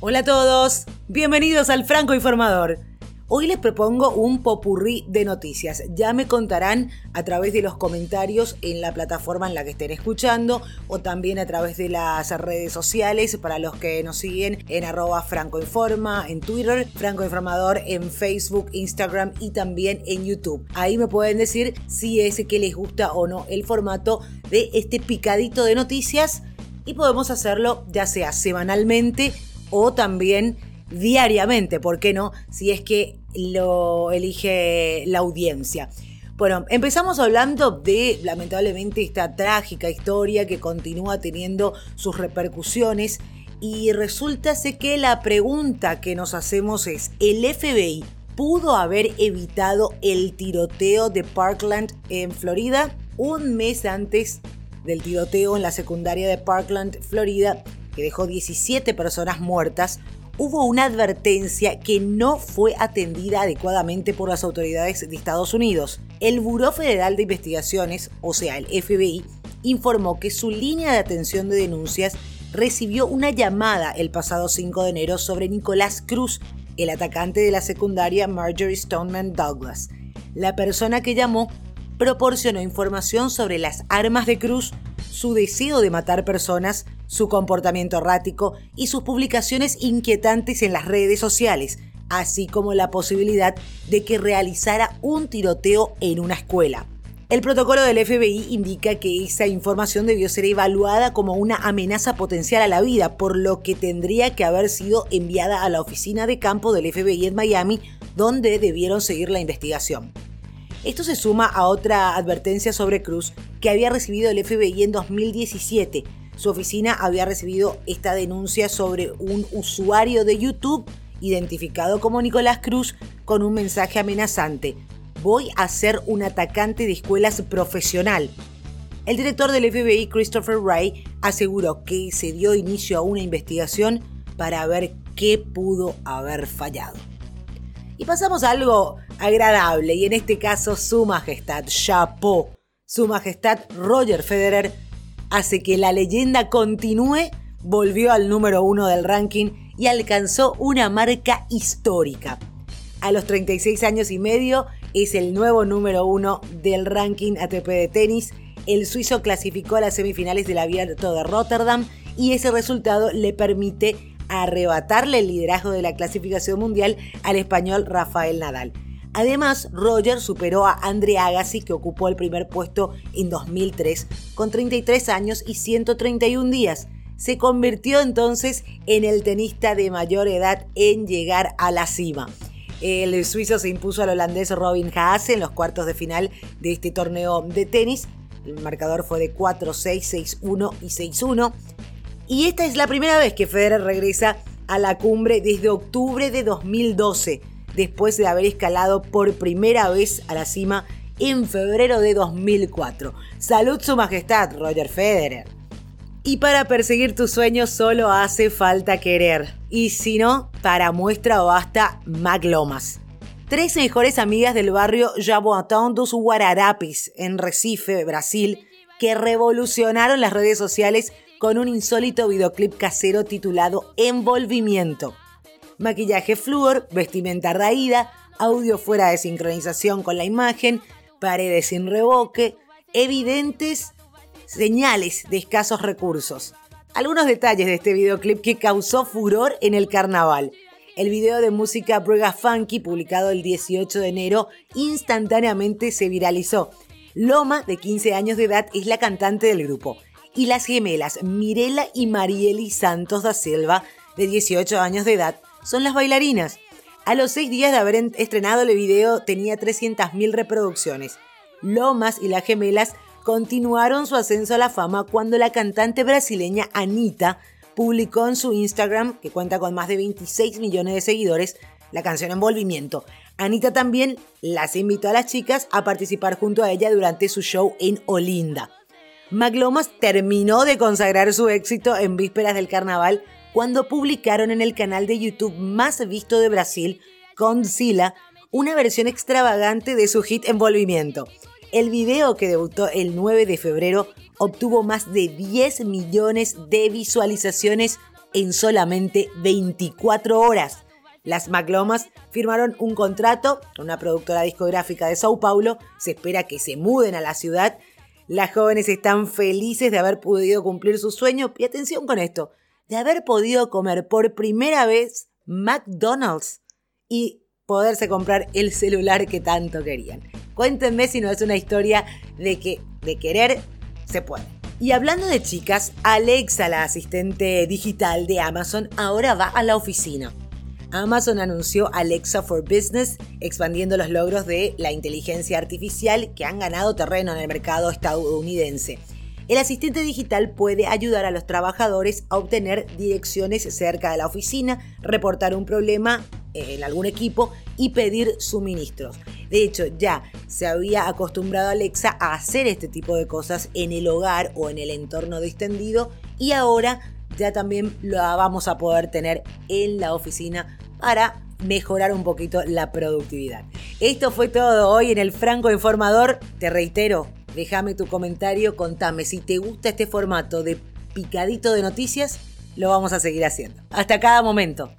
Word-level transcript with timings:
Hola 0.00 0.20
a 0.20 0.24
todos, 0.24 0.84
bienvenidos 1.08 1.70
al 1.70 1.84
Franco 1.84 2.14
Informador. 2.14 2.78
Hoy 3.26 3.48
les 3.48 3.58
propongo 3.58 4.10
un 4.10 4.44
popurrí 4.44 5.04
de 5.08 5.24
noticias. 5.24 5.82
Ya 5.96 6.12
me 6.12 6.28
contarán 6.28 6.92
a 7.14 7.24
través 7.24 7.52
de 7.52 7.62
los 7.62 7.76
comentarios 7.76 8.56
en 8.62 8.80
la 8.80 8.94
plataforma 8.94 9.48
en 9.48 9.54
la 9.54 9.64
que 9.64 9.70
estén 9.70 9.90
escuchando 9.90 10.62
o 10.86 11.00
también 11.00 11.40
a 11.40 11.46
través 11.46 11.78
de 11.78 11.88
las 11.88 12.30
redes 12.30 12.72
sociales 12.72 13.36
para 13.38 13.58
los 13.58 13.74
que 13.74 14.04
nos 14.04 14.18
siguen 14.18 14.64
en 14.68 14.84
arroba 14.84 15.20
francoinforma 15.22 16.26
en 16.28 16.38
Twitter, 16.42 16.86
Franco 16.94 17.24
Informador 17.24 17.80
en 17.84 18.08
Facebook, 18.08 18.68
Instagram 18.70 19.32
y 19.40 19.50
también 19.50 20.00
en 20.06 20.24
YouTube. 20.24 20.64
Ahí 20.74 20.96
me 20.96 21.08
pueden 21.08 21.38
decir 21.38 21.74
si 21.88 22.20
es 22.20 22.40
que 22.48 22.60
les 22.60 22.76
gusta 22.76 23.12
o 23.14 23.26
no 23.26 23.46
el 23.50 23.66
formato 23.66 24.20
de 24.48 24.70
este 24.74 25.00
picadito 25.00 25.64
de 25.64 25.74
noticias 25.74 26.44
y 26.84 26.94
podemos 26.94 27.32
hacerlo 27.32 27.84
ya 27.90 28.06
sea 28.06 28.30
semanalmente 28.30 29.32
o 29.70 29.92
también 29.92 30.56
diariamente, 30.90 31.80
¿por 31.80 31.98
qué 31.98 32.12
no? 32.14 32.32
Si 32.50 32.70
es 32.70 32.80
que 32.80 33.18
lo 33.34 34.10
elige 34.12 35.04
la 35.06 35.18
audiencia. 35.18 35.90
Bueno, 36.36 36.64
empezamos 36.68 37.18
hablando 37.18 37.72
de 37.72 38.20
lamentablemente 38.22 39.02
esta 39.02 39.34
trágica 39.34 39.90
historia 39.90 40.46
que 40.46 40.60
continúa 40.60 41.20
teniendo 41.20 41.74
sus 41.96 42.16
repercusiones 42.16 43.18
y 43.60 43.90
resulta 43.90 44.54
que 44.78 44.98
la 44.98 45.20
pregunta 45.20 46.00
que 46.00 46.14
nos 46.14 46.34
hacemos 46.34 46.86
es, 46.86 47.10
¿el 47.18 47.44
FBI 47.44 48.04
pudo 48.36 48.76
haber 48.76 49.10
evitado 49.18 49.94
el 50.00 50.32
tiroteo 50.34 51.10
de 51.10 51.24
Parkland 51.24 51.92
en 52.08 52.30
Florida? 52.30 52.96
Un 53.16 53.56
mes 53.56 53.84
antes 53.84 54.40
del 54.84 55.02
tiroteo 55.02 55.56
en 55.56 55.62
la 55.62 55.72
secundaria 55.72 56.28
de 56.28 56.38
Parkland, 56.38 57.00
Florida, 57.02 57.64
que 57.98 58.04
dejó 58.04 58.28
17 58.28 58.94
personas 58.94 59.40
muertas, 59.40 59.98
hubo 60.36 60.64
una 60.64 60.84
advertencia 60.84 61.80
que 61.80 61.98
no 61.98 62.36
fue 62.36 62.76
atendida 62.78 63.42
adecuadamente 63.42 64.14
por 64.14 64.28
las 64.28 64.44
autoridades 64.44 65.10
de 65.10 65.16
Estados 65.16 65.52
Unidos. 65.52 66.00
El 66.20 66.38
Buró 66.38 66.70
Federal 66.70 67.16
de 67.16 67.22
Investigaciones, 67.22 68.12
o 68.20 68.34
sea, 68.34 68.56
el 68.56 68.66
FBI, 68.66 69.24
informó 69.64 70.20
que 70.20 70.30
su 70.30 70.52
línea 70.52 70.92
de 70.92 70.98
atención 70.98 71.48
de 71.48 71.56
denuncias 71.56 72.14
recibió 72.52 73.08
una 73.08 73.30
llamada 73.30 73.90
el 73.90 74.12
pasado 74.12 74.48
5 74.48 74.84
de 74.84 74.90
enero 74.90 75.18
sobre 75.18 75.48
Nicolás 75.48 76.00
Cruz, 76.06 76.40
el 76.76 76.90
atacante 76.90 77.40
de 77.40 77.50
la 77.50 77.62
secundaria 77.62 78.28
Marjorie 78.28 78.76
Stoneman 78.76 79.32
Douglas. 79.32 79.88
La 80.36 80.54
persona 80.54 81.00
que 81.00 81.16
llamó 81.16 81.50
proporcionó 81.98 82.62
información 82.62 83.30
sobre 83.30 83.58
las 83.58 83.82
armas 83.88 84.26
de 84.26 84.38
Cruz, 84.38 84.72
su 85.18 85.34
deseo 85.34 85.80
de 85.80 85.90
matar 85.90 86.24
personas, 86.24 86.86
su 87.08 87.28
comportamiento 87.28 87.98
errático 87.98 88.54
y 88.76 88.86
sus 88.86 89.02
publicaciones 89.02 89.76
inquietantes 89.80 90.62
en 90.62 90.72
las 90.72 90.84
redes 90.84 91.18
sociales, 91.18 91.80
así 92.08 92.46
como 92.46 92.72
la 92.72 92.92
posibilidad 92.92 93.56
de 93.88 94.04
que 94.04 94.18
realizara 94.18 94.96
un 95.02 95.26
tiroteo 95.26 95.96
en 96.00 96.20
una 96.20 96.34
escuela. 96.34 96.86
El 97.30 97.40
protocolo 97.40 97.82
del 97.82 97.98
FBI 98.06 98.46
indica 98.50 98.94
que 98.94 99.24
esa 99.24 99.48
información 99.48 100.06
debió 100.06 100.28
ser 100.28 100.44
evaluada 100.44 101.12
como 101.12 101.34
una 101.34 101.56
amenaza 101.56 102.14
potencial 102.14 102.62
a 102.62 102.68
la 102.68 102.80
vida, 102.80 103.18
por 103.18 103.36
lo 103.36 103.60
que 103.60 103.74
tendría 103.74 104.36
que 104.36 104.44
haber 104.44 104.68
sido 104.68 105.08
enviada 105.10 105.64
a 105.64 105.68
la 105.68 105.80
oficina 105.80 106.28
de 106.28 106.38
campo 106.38 106.72
del 106.72 106.92
FBI 106.92 107.26
en 107.26 107.34
Miami, 107.34 107.80
donde 108.14 108.60
debieron 108.60 109.00
seguir 109.00 109.30
la 109.30 109.40
investigación. 109.40 110.12
Esto 110.84 111.02
se 111.02 111.16
suma 111.16 111.46
a 111.46 111.66
otra 111.66 112.16
advertencia 112.16 112.72
sobre 112.72 113.02
Cruz 113.02 113.32
que 113.60 113.68
había 113.68 113.90
recibido 113.90 114.30
el 114.30 114.44
FBI 114.44 114.84
en 114.84 114.92
2017. 114.92 116.04
Su 116.36 116.50
oficina 116.50 116.94
había 116.94 117.24
recibido 117.24 117.78
esta 117.86 118.14
denuncia 118.14 118.68
sobre 118.68 119.10
un 119.18 119.44
usuario 119.50 120.24
de 120.24 120.38
YouTube 120.38 120.88
identificado 121.20 121.98
como 121.98 122.22
Nicolás 122.22 122.58
Cruz 122.58 122.94
con 123.24 123.42
un 123.42 123.54
mensaje 123.54 123.98
amenazante. 123.98 124.76
Voy 125.20 125.50
a 125.56 125.66
ser 125.66 126.00
un 126.06 126.22
atacante 126.22 126.86
de 126.86 126.92
escuelas 126.92 127.42
profesional. 127.42 128.30
El 129.04 129.16
director 129.16 129.50
del 129.50 129.68
FBI, 129.72 130.06
Christopher 130.06 130.58
Wray, 130.58 131.02
aseguró 131.22 131.82
que 131.82 132.10
se 132.12 132.32
dio 132.32 132.54
inicio 132.54 132.98
a 132.98 133.02
una 133.02 133.20
investigación 133.20 134.00
para 134.36 134.64
ver 134.68 134.94
qué 135.16 135.38
pudo 135.38 135.96
haber 136.04 136.46
fallado. 136.46 136.96
Y 137.96 138.04
pasamos 138.04 138.44
a 138.44 138.52
algo 138.52 138.98
agradable, 139.18 139.94
y 139.94 140.06
en 140.06 140.12
este 140.12 140.38
caso 140.38 140.76
Su 140.76 141.06
Majestad, 141.06 141.64
Chapeau, 141.66 142.48
Su 142.86 143.06
Majestad 143.06 143.60
Roger 143.76 144.22
Federer, 144.22 144.72
hace 145.30 145.62
que 145.62 145.76
la 145.76 145.92
leyenda 145.92 146.48
continúe, 146.48 147.30
volvió 147.62 148.12
al 148.12 148.28
número 148.28 148.62
uno 148.62 148.86
del 148.86 149.04
ranking 149.04 149.50
y 149.76 149.86
alcanzó 149.86 150.54
una 150.58 150.88
marca 150.90 151.46
histórica. 151.50 152.38
A 153.00 153.12
los 153.12 153.24
36 153.26 153.82
años 153.84 154.10
y 154.10 154.18
medio 154.18 154.66
es 154.94 155.14
el 155.14 155.34
nuevo 155.34 155.64
número 155.64 156.04
uno 156.04 156.40
del 156.62 156.86
ranking 156.86 157.36
ATP 157.38 157.66
de 157.66 157.88
tenis. 157.88 158.32
El 158.66 158.86
suizo 158.86 159.22
clasificó 159.22 159.76
a 159.76 159.80
las 159.80 159.94
semifinales 159.94 160.46
del 160.46 160.58
Abierto 160.58 161.14
de 161.14 161.22
Rotterdam 161.22 161.86
y 162.16 162.32
ese 162.32 162.50
resultado 162.50 163.12
le 163.12 163.32
permite 163.32 163.96
arrebatarle 164.28 165.20
el 165.20 165.28
liderazgo 165.28 165.70
de 165.70 165.82
la 165.82 165.94
clasificación 165.94 166.58
mundial 166.58 166.96
al 167.22 167.36
español 167.36 167.86
Rafael 167.86 168.40
Nadal. 168.40 168.72
Además, 169.14 169.68
Roger 169.72 170.20
superó 170.20 170.66
a 170.66 170.72
Andre 170.72 171.18
Agassi, 171.18 171.62
que 171.62 171.72
ocupó 171.72 172.08
el 172.08 172.16
primer 172.16 172.48
puesto 172.48 172.92
en 173.14 173.30
2003, 173.30 174.06
con 174.34 174.50
33 174.50 175.08
años 175.08 175.44
y 175.46 175.54
131 175.54 176.50
días. 176.50 176.88
Se 177.16 177.36
convirtió 177.36 178.00
entonces 178.00 178.64
en 178.86 179.04
el 179.04 179.22
tenista 179.24 179.74
de 179.74 179.90
mayor 179.90 180.28
edad 180.28 180.66
en 180.74 181.06
llegar 181.06 181.54
a 181.58 181.70
la 181.72 181.86
cima. 181.86 182.28
El 182.80 183.24
suizo 183.24 183.58
se 183.58 183.68
impuso 183.68 184.04
al 184.04 184.10
holandés 184.10 184.50
Robin 184.50 184.92
Haase 184.94 185.32
en 185.32 185.40
los 185.40 185.50
cuartos 185.50 185.84
de 185.86 185.94
final 185.94 186.30
de 186.60 186.72
este 186.72 186.92
torneo 186.92 187.42
de 187.42 187.66
tenis. 187.66 188.06
El 188.46 188.60
marcador 188.60 189.02
fue 189.02 189.18
de 189.18 189.34
4-6, 189.34 190.38
6-1 190.40 190.72
y 190.80 190.86
6-1. 190.86 191.52
Y 192.28 192.44
esta 192.46 192.66
es 192.66 192.76
la 192.76 192.86
primera 192.86 193.18
vez 193.18 193.34
que 193.34 193.48
Federer 193.48 193.82
regresa 193.82 194.36
a 194.68 194.78
la 194.78 194.96
cumbre 194.98 195.40
desde 195.40 195.70
octubre 195.70 196.30
de 196.30 196.44
2012, 196.44 197.40
después 197.78 198.16
de 198.16 198.26
haber 198.26 198.44
escalado 198.44 199.02
por 199.02 199.34
primera 199.34 199.88
vez 199.88 200.22
a 200.26 200.34
la 200.34 200.44
cima 200.44 200.84
en 201.20 201.48
febrero 201.48 202.00
de 202.00 202.12
2004. 202.12 203.14
Salud 203.38 203.80
su 203.80 203.96
majestad, 203.96 204.58
Roger 204.58 204.88
Federer. 204.88 205.44
Y 206.24 206.38
para 206.38 206.64
perseguir 206.64 207.14
tus 207.14 207.30
sueños 207.30 207.70
solo 207.70 208.10
hace 208.10 208.50
falta 208.50 208.98
querer. 208.98 209.54
Y 209.70 209.90
si 209.90 210.18
no, 210.18 210.50
para 210.60 210.90
muestra 210.90 211.40
basta 211.40 212.00
Maglomas. 212.04 213.00
Tres 213.48 213.76
mejores 213.76 214.18
amigas 214.18 214.54
del 214.54 214.72
barrio 214.72 215.12
Jaboatão 215.16 215.94
dos 215.94 216.12
Guararapes, 216.12 217.12
en 217.16 217.38
Recife, 217.38 218.04
Brasil, 218.04 218.66
que 218.98 219.14
revolucionaron 219.14 220.20
las 220.20 220.32
redes 220.32 220.58
sociales 220.58 221.12
con 221.38 221.56
un 221.56 221.68
insólito 221.68 222.26
videoclip 222.26 222.76
casero 222.76 223.24
titulado 223.24 223.94
Envolvimiento. 223.96 225.14
Maquillaje 225.78 226.36
flúor, 226.36 226.88
vestimenta 226.90 227.52
raída, 227.52 228.12
audio 228.38 228.78
fuera 228.78 229.10
de 229.10 229.18
sincronización 229.18 230.02
con 230.02 230.16
la 230.16 230.24
imagen, 230.24 230.80
paredes 231.20 231.66
sin 231.66 231.86
revoque, 231.86 232.56
evidentes 232.92 233.92
señales 234.46 235.24
de 235.30 235.38
escasos 235.38 235.82
recursos. 235.82 236.54
Algunos 236.94 237.26
detalles 237.26 237.66
de 237.66 237.74
este 237.74 237.92
videoclip 237.92 238.40
que 238.40 238.56
causó 238.56 239.04
furor 239.04 239.56
en 239.60 239.74
el 239.74 239.88
carnaval. 239.88 240.50
El 240.96 241.10
video 241.10 241.40
de 241.40 241.52
música 241.52 242.00
Brega 242.00 242.32
Funky, 242.32 242.80
publicado 242.80 243.30
el 243.30 243.42
18 243.42 244.00
de 244.00 244.08
enero, 244.08 244.48
instantáneamente 244.74 245.92
se 245.92 246.08
viralizó. 246.08 246.70
Loma, 247.14 247.62
de 247.62 247.76
15 247.76 248.14
años 248.14 248.36
de 248.36 248.44
edad, 248.44 248.66
es 248.74 248.86
la 248.86 248.98
cantante 248.98 249.46
del 249.46 249.62
grupo 249.62 249.96
y 250.34 250.46
las 250.46 250.66
gemelas 250.66 251.22
Mirela 251.22 251.88
y 251.94 252.06
Marieli 252.06 252.70
Santos 252.70 253.24
da 253.24 253.34
Silva, 253.34 253.82
de 254.16 254.26
18 254.26 254.80
años 254.80 255.04
de 255.04 255.14
edad, 255.14 255.40
son 255.64 255.84
las 255.84 255.94
bailarinas. 255.94 256.58
A 257.04 257.14
los 257.14 257.32
seis 257.32 257.50
días 257.50 257.72
de 257.72 257.78
haber 257.78 257.94
estrenado 258.16 258.62
el 258.62 258.76
video 258.76 259.20
tenía 259.20 259.56
300.000 259.56 260.32
reproducciones. 260.32 261.18
Lomas 261.62 262.18
y 262.20 262.28
las 262.28 262.44
gemelas 262.44 262.94
continuaron 263.24 264.06
su 264.06 264.16
ascenso 264.16 264.54
a 264.54 264.58
la 264.58 264.70
fama 264.70 265.04
cuando 265.04 265.38
la 265.38 265.50
cantante 265.50 266.04
brasileña 266.04 266.68
Anita 266.72 267.38
publicó 267.74 268.26
en 268.26 268.36
su 268.36 268.52
Instagram, 268.52 269.18
que 269.20 269.30
cuenta 269.30 269.58
con 269.58 269.74
más 269.74 269.88
de 269.88 269.96
26 269.96 270.58
millones 270.58 270.94
de 270.94 271.00
seguidores, 271.00 271.56
la 271.92 272.02
canción 272.02 272.30
Envolvimiento. 272.30 273.04
Anita 273.36 273.72
también 273.72 274.18
las 274.40 274.76
invitó 274.76 275.08
a 275.08 275.12
las 275.12 275.26
chicas 275.26 275.68
a 275.70 275.84
participar 275.84 276.38
junto 276.38 276.62
a 276.62 276.70
ella 276.72 276.90
durante 276.90 277.28
su 277.28 277.40
show 277.40 277.74
en 277.78 278.02
Olinda. 278.06 278.70
Maglomas 279.30 279.90
terminó 280.00 280.64
de 280.64 280.78
consagrar 280.78 281.32
su 281.32 281.48
éxito 281.48 281.96
en 281.96 282.16
vísperas 282.16 282.54
del 282.54 282.66
carnaval 282.66 283.22
cuando 283.52 283.88
publicaron 283.88 284.50
en 284.50 284.60
el 284.60 284.74
canal 284.74 285.06
de 285.06 285.18
YouTube 285.18 285.54
más 285.54 286.06
visto 286.06 286.38
de 286.38 286.48
Brasil, 286.48 287.00
Conzilla, 287.36 288.14
una 288.50 288.74
versión 288.74 289.06
extravagante 289.06 289.94
de 289.94 290.08
su 290.08 290.22
hit 290.22 290.48
Envolvimiento. 290.48 291.26
El 291.72 291.90
video 291.90 292.36
que 292.36 292.48
debutó 292.48 292.88
el 292.88 293.14
9 293.14 293.46
de 293.46 293.58
febrero 293.58 294.08
obtuvo 294.38 294.82
más 294.82 295.12
de 295.12 295.28
10 295.28 295.84
millones 295.84 296.56
de 296.68 296.88
visualizaciones 296.88 297.98
en 298.32 298.52
solamente 298.52 299.28
24 299.36 300.40
horas. 300.40 300.84
Las 301.24 301.48
McLomas 301.48 302.08
firmaron 302.30 302.74
un 302.78 302.94
contrato 302.94 303.60
con 303.76 303.84
una 303.84 303.98
productora 303.98 304.42
discográfica 304.42 305.08
de 305.08 305.16
Sao 305.16 305.40
Paulo. 305.40 305.78
Se 305.98 306.12
espera 306.12 306.44
que 306.44 306.58
se 306.58 306.76
muden 306.76 307.14
a 307.14 307.20
la 307.20 307.34
ciudad. 307.34 307.78
Las 308.28 308.54
jóvenes 308.54 308.88
están 308.88 309.26
felices 309.26 309.90
de 309.90 309.98
haber 309.98 310.20
podido 310.20 310.62
cumplir 310.62 310.98
su 310.98 311.10
sueño. 311.10 311.52
Y 311.58 311.64
atención 311.64 312.06
con 312.06 312.18
esto, 312.18 312.52
de 312.88 312.96
haber 312.96 313.24
podido 313.24 313.70
comer 313.70 314.08
por 314.08 314.34
primera 314.34 314.86
vez 314.86 315.28
McDonald's 315.46 316.62
y 317.08 317.42
poderse 317.66 318.08
comprar 318.08 318.48
el 318.54 318.72
celular 318.72 319.26
que 319.26 319.40
tanto 319.40 319.84
querían. 319.84 320.22
Cuéntenme 320.54 321.06
si 321.06 321.20
no 321.20 321.30
es 321.30 321.42
una 321.42 321.56
historia 321.56 322.04
de 322.38 322.58
que 322.58 322.80
de 323.02 323.18
querer 323.18 323.60
se 324.06 324.22
puede. 324.22 324.44
Y 324.80 324.92
hablando 324.92 325.26
de 325.26 325.42
chicas, 325.42 325.92
Alexa, 326.02 326.68
la 326.68 326.84
asistente 326.84 327.66
digital 327.66 328.26
de 328.26 328.40
Amazon, 328.40 328.88
ahora 328.96 329.34
va 329.34 329.46
a 329.46 329.62
la 329.62 329.76
oficina. 329.76 330.32
Amazon 330.90 331.38
anunció 331.38 331.92
Alexa 331.92 332.42
for 332.42 332.62
Business, 332.62 333.18
expandiendo 333.40 333.96
los 333.96 334.08
logros 334.08 334.46
de 334.46 334.74
la 334.78 334.90
inteligencia 334.90 335.58
artificial 335.58 336.32
que 336.34 336.46
han 336.46 336.60
ganado 336.60 336.94
terreno 336.94 337.32
en 337.32 337.38
el 337.38 337.48
mercado 337.48 337.90
estadounidense. 337.90 338.98
El 339.48 339.56
asistente 339.56 340.00
digital 340.00 340.50
puede 340.50 340.86
ayudar 340.86 341.24
a 341.24 341.30
los 341.30 341.46
trabajadores 341.46 342.24
a 342.28 342.36
obtener 342.36 342.86
direcciones 342.98 343.62
cerca 343.74 344.10
de 344.10 344.18
la 344.18 344.26
oficina, 344.26 344.78
reportar 345.00 345.56
un 345.56 345.64
problema 345.64 346.22
en 346.52 346.84
algún 346.84 347.06
equipo 347.06 347.50
y 347.78 347.90
pedir 347.90 348.34
suministros. 348.40 349.16
De 349.48 349.64
hecho, 349.64 349.86
ya 349.86 350.22
se 350.48 350.66
había 350.66 351.08
acostumbrado 351.08 351.70
Alexa 351.70 352.14
a 352.20 352.34
hacer 352.34 352.66
este 352.66 352.88
tipo 352.88 353.16
de 353.16 353.26
cosas 353.26 353.70
en 353.72 353.92
el 353.92 354.06
hogar 354.08 354.52
o 354.54 354.68
en 354.68 354.76
el 354.76 354.90
entorno 354.90 355.40
distendido 355.40 356.10
y 356.38 356.52
ahora 356.52 357.00
ya 357.38 357.50
también 357.50 357.96
lo 358.02 358.18
vamos 358.18 358.68
a 358.68 358.76
poder 358.76 359.10
tener 359.10 359.44
en 359.68 359.98
la 359.98 360.12
oficina 360.12 360.78
para 361.00 361.40
mejorar 361.64 362.12
un 362.12 362.22
poquito 362.22 362.62
la 362.66 362.92
productividad. 362.92 363.64
Esto 364.00 364.30
fue 364.30 364.48
todo 364.48 364.90
hoy 364.90 365.10
en 365.10 365.16
el 365.16 365.32
Franco 365.32 365.70
Informador. 365.70 366.38
Te 366.58 366.68
reitero, 366.68 367.28
déjame 367.54 367.94
tu 367.94 368.06
comentario, 368.06 368.76
contame 368.76 369.24
si 369.24 369.38
te 369.38 369.58
gusta 369.58 369.90
este 369.90 370.06
formato 370.06 370.62
de 370.62 370.78
picadito 371.14 371.72
de 371.72 371.82
noticias, 371.82 372.38
lo 372.76 372.88
vamos 372.88 373.12
a 373.12 373.20
seguir 373.20 373.44
haciendo. 373.44 373.82
Hasta 373.90 374.20
cada 374.20 374.42
momento. 374.42 374.92